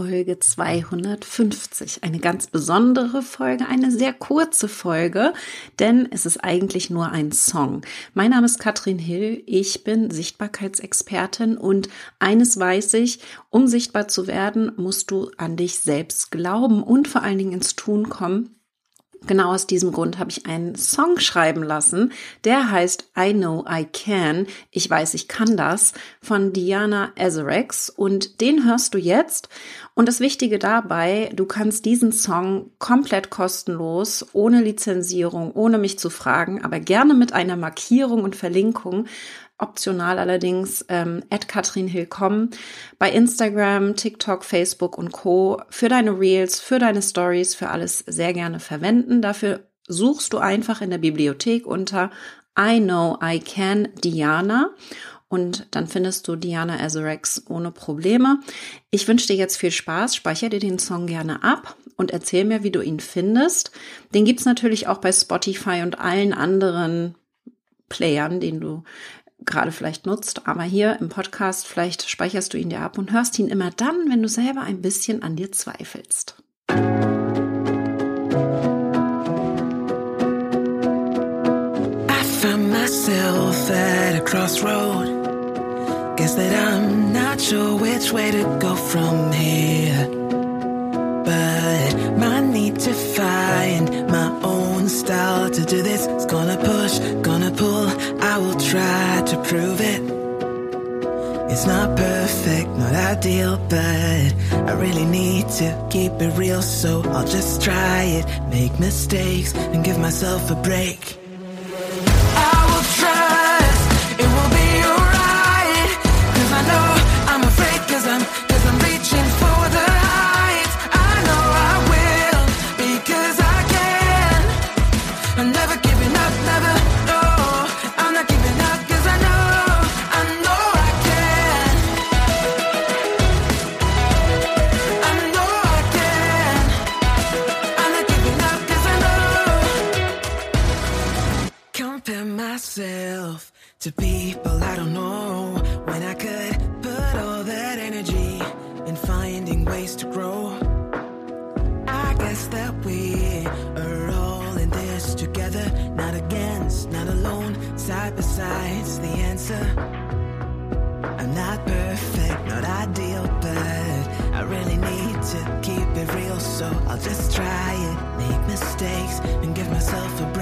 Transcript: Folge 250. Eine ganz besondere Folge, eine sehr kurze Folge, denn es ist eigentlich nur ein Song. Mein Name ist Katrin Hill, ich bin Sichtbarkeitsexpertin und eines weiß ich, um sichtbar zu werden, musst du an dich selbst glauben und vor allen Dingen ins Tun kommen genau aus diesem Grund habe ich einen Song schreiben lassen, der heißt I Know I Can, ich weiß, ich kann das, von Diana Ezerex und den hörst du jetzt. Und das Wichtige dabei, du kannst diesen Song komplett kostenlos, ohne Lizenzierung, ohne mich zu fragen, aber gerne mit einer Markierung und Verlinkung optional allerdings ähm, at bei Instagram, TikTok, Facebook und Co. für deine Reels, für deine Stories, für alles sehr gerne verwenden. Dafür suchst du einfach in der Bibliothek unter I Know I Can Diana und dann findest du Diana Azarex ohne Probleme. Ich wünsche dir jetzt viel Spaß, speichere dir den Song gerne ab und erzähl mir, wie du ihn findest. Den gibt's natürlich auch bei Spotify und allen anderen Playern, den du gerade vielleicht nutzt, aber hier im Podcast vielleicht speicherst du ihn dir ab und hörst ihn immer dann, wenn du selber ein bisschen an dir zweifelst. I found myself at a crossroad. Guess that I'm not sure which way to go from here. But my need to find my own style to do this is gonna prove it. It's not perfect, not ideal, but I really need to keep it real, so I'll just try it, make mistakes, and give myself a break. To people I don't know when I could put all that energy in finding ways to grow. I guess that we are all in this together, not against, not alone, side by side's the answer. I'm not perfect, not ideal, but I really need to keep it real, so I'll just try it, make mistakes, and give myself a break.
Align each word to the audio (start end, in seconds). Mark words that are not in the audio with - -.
Folge 0.00 0.38
250. 0.38 2.02
Eine 2.02 2.20
ganz 2.20 2.46
besondere 2.46 3.20
Folge, 3.20 3.66
eine 3.68 3.90
sehr 3.90 4.14
kurze 4.14 4.66
Folge, 4.66 5.34
denn 5.78 6.08
es 6.10 6.24
ist 6.24 6.38
eigentlich 6.38 6.88
nur 6.88 7.10
ein 7.10 7.32
Song. 7.32 7.82
Mein 8.14 8.30
Name 8.30 8.46
ist 8.46 8.58
Katrin 8.58 8.98
Hill, 8.98 9.42
ich 9.44 9.84
bin 9.84 10.10
Sichtbarkeitsexpertin 10.10 11.58
und 11.58 11.90
eines 12.18 12.58
weiß 12.58 12.94
ich, 12.94 13.20
um 13.50 13.68
sichtbar 13.68 14.08
zu 14.08 14.26
werden, 14.26 14.72
musst 14.76 15.10
du 15.10 15.30
an 15.36 15.58
dich 15.58 15.80
selbst 15.80 16.30
glauben 16.30 16.82
und 16.82 17.06
vor 17.06 17.22
allen 17.22 17.36
Dingen 17.36 17.52
ins 17.52 17.76
Tun 17.76 18.08
kommen 18.08 18.59
genau 19.26 19.52
aus 19.52 19.66
diesem 19.66 19.92
Grund 19.92 20.18
habe 20.18 20.30
ich 20.30 20.46
einen 20.46 20.74
Song 20.74 21.18
schreiben 21.18 21.62
lassen, 21.62 22.12
der 22.44 22.70
heißt 22.70 23.10
I 23.18 23.32
Know 23.32 23.64
I 23.70 23.84
Can, 23.84 24.46
ich 24.70 24.88
weiß, 24.88 25.14
ich 25.14 25.28
kann 25.28 25.56
das, 25.56 25.92
von 26.22 26.52
Diana 26.52 27.12
Ezerex 27.16 27.90
und 27.90 28.40
den 28.40 28.64
hörst 28.64 28.94
du 28.94 28.98
jetzt. 28.98 29.48
Und 29.94 30.06
das 30.08 30.20
Wichtige 30.20 30.58
dabei, 30.58 31.30
du 31.34 31.44
kannst 31.44 31.84
diesen 31.84 32.12
Song 32.12 32.70
komplett 32.78 33.30
kostenlos, 33.30 34.26
ohne 34.32 34.62
Lizenzierung, 34.62 35.52
ohne 35.52 35.78
mich 35.78 35.98
zu 35.98 36.10
fragen, 36.10 36.64
aber 36.64 36.80
gerne 36.80 37.14
mit 37.14 37.32
einer 37.32 37.56
Markierung 37.56 38.22
und 38.22 38.36
Verlinkung 38.36 39.06
optional 39.60 40.18
allerdings 40.18 40.84
ähm, 40.88 41.22
at 41.30 41.46
bei 42.98 43.10
Instagram, 43.10 43.96
TikTok, 43.96 44.44
Facebook 44.44 44.98
und 44.98 45.12
Co. 45.12 45.60
für 45.70 45.88
deine 45.88 46.18
Reels, 46.18 46.60
für 46.60 46.78
deine 46.78 47.02
Stories, 47.02 47.54
für 47.54 47.68
alles 47.68 47.98
sehr 48.06 48.32
gerne 48.32 48.60
verwenden. 48.60 49.22
Dafür 49.22 49.60
suchst 49.88 50.32
du 50.32 50.38
einfach 50.38 50.80
in 50.80 50.90
der 50.90 50.98
Bibliothek 50.98 51.66
unter 51.66 52.10
I 52.58 52.80
Know 52.80 53.18
I 53.22 53.40
Can 53.40 53.88
Diana 54.02 54.70
und 55.30 55.68
dann 55.70 55.86
findest 55.86 56.26
du 56.26 56.34
Diana 56.34 56.80
Azarex 56.80 57.44
ohne 57.48 57.70
Probleme. 57.70 58.40
Ich 58.90 59.06
wünsche 59.06 59.28
dir 59.28 59.36
jetzt 59.36 59.56
viel 59.56 59.70
Spaß, 59.70 60.16
speichere 60.16 60.50
dir 60.50 60.58
den 60.58 60.80
Song 60.80 61.06
gerne 61.06 61.44
ab 61.44 61.76
und 61.96 62.10
erzähl 62.10 62.44
mir, 62.44 62.64
wie 62.64 62.72
du 62.72 62.82
ihn 62.82 62.98
findest. 62.98 63.70
Den 64.12 64.24
gibt's 64.24 64.44
natürlich 64.44 64.88
auch 64.88 64.98
bei 64.98 65.12
Spotify 65.12 65.82
und 65.82 66.00
allen 66.00 66.32
anderen 66.32 67.14
Playern, 67.88 68.40
den 68.40 68.60
du 68.60 68.82
gerade 69.44 69.72
vielleicht 69.72 70.06
nutzt, 70.06 70.46
aber 70.46 70.62
hier 70.62 70.98
im 71.00 71.08
Podcast 71.08 71.66
vielleicht 71.66 72.08
speicherst 72.08 72.52
du 72.52 72.58
ihn 72.58 72.70
dir 72.70 72.80
ab 72.80 72.98
und 72.98 73.12
hörst 73.12 73.38
ihn 73.38 73.48
immer 73.48 73.70
dann, 73.70 74.08
wenn 74.08 74.22
du 74.22 74.28
selber 74.28 74.62
ein 74.62 74.82
bisschen 74.82 75.22
an 75.22 75.36
dir 75.36 75.52
zweifelst. 75.52 76.36
I 76.70 76.74
found 82.40 82.70
myself 82.70 83.70
at 83.70 84.16
a 84.16 84.20
crossroad. 84.20 85.08
Guess 86.16 86.34
that 86.36 86.52
I'm 86.52 87.12
not 87.12 87.40
sure 87.40 87.76
which 87.80 88.12
way 88.12 88.30
to 88.30 88.44
go 88.58 88.74
from 88.74 89.32
here. 89.32 90.08
But 91.24 92.18
my 92.18 92.40
need 92.40 92.78
to 92.80 92.92
find 92.92 94.06
my 94.08 94.30
own 94.42 94.88
style 94.88 95.50
to 95.50 95.64
do 95.64 95.82
this 95.82 96.06
is 96.06 96.26
gonna 96.26 96.49
prove 99.50 99.80
it. 99.80 100.00
It's 101.50 101.66
not 101.66 101.96
perfect, 101.96 102.68
not 102.78 102.94
ideal, 102.94 103.56
but 103.68 104.32
I 104.70 104.72
really 104.74 105.04
need 105.04 105.48
to 105.58 105.88
keep 105.90 106.12
it 106.22 106.38
real, 106.38 106.62
so 106.62 107.02
I'll 107.06 107.26
just 107.26 107.60
try 107.60 108.04
it, 108.04 108.26
make 108.48 108.78
mistakes, 108.78 109.52
and 109.52 109.84
give 109.84 109.98
myself 109.98 110.52
a 110.52 110.54
break. 110.54 111.18
To 143.80 143.92
people 143.92 144.62
I 144.62 144.76
don't 144.76 144.92
know 144.92 145.54
when 145.86 146.02
I 146.02 146.14
could 146.14 146.82
put 146.82 147.14
all 147.22 147.44
that 147.44 147.78
energy 147.78 148.40
in 148.86 148.96
finding 148.96 149.64
ways 149.64 149.96
to 149.96 150.06
grow. 150.06 150.58
I 151.86 152.14
guess 152.18 152.46
that 152.48 152.84
we 152.84 153.46
are 153.76 154.10
all 154.10 154.56
in 154.58 154.70
this 154.70 155.14
together, 155.14 155.66
not 155.94 156.14
against, 156.14 156.90
not 156.90 157.08
alone, 157.08 157.78
side 157.78 158.16
by 158.16 158.22
side's 158.22 158.98
the 158.98 159.12
answer. 159.30 159.64
I'm 161.20 161.34
not 161.34 161.66
perfect, 161.66 162.46
not 162.46 162.64
ideal, 162.64 163.26
but 163.40 164.02
I 164.38 164.42
really 164.42 164.76
need 164.76 165.16
to 165.34 165.60
keep 165.62 165.88
it 166.02 166.14
real, 166.14 166.40
so 166.40 166.66
I'll 166.88 166.98
just 166.98 167.34
try 167.34 167.72
it, 167.88 167.98
make 168.18 168.46
mistakes, 168.46 169.20
and 169.42 169.54
give 169.54 169.70
myself 169.70 170.20
a 170.20 170.26
break. 170.32 170.39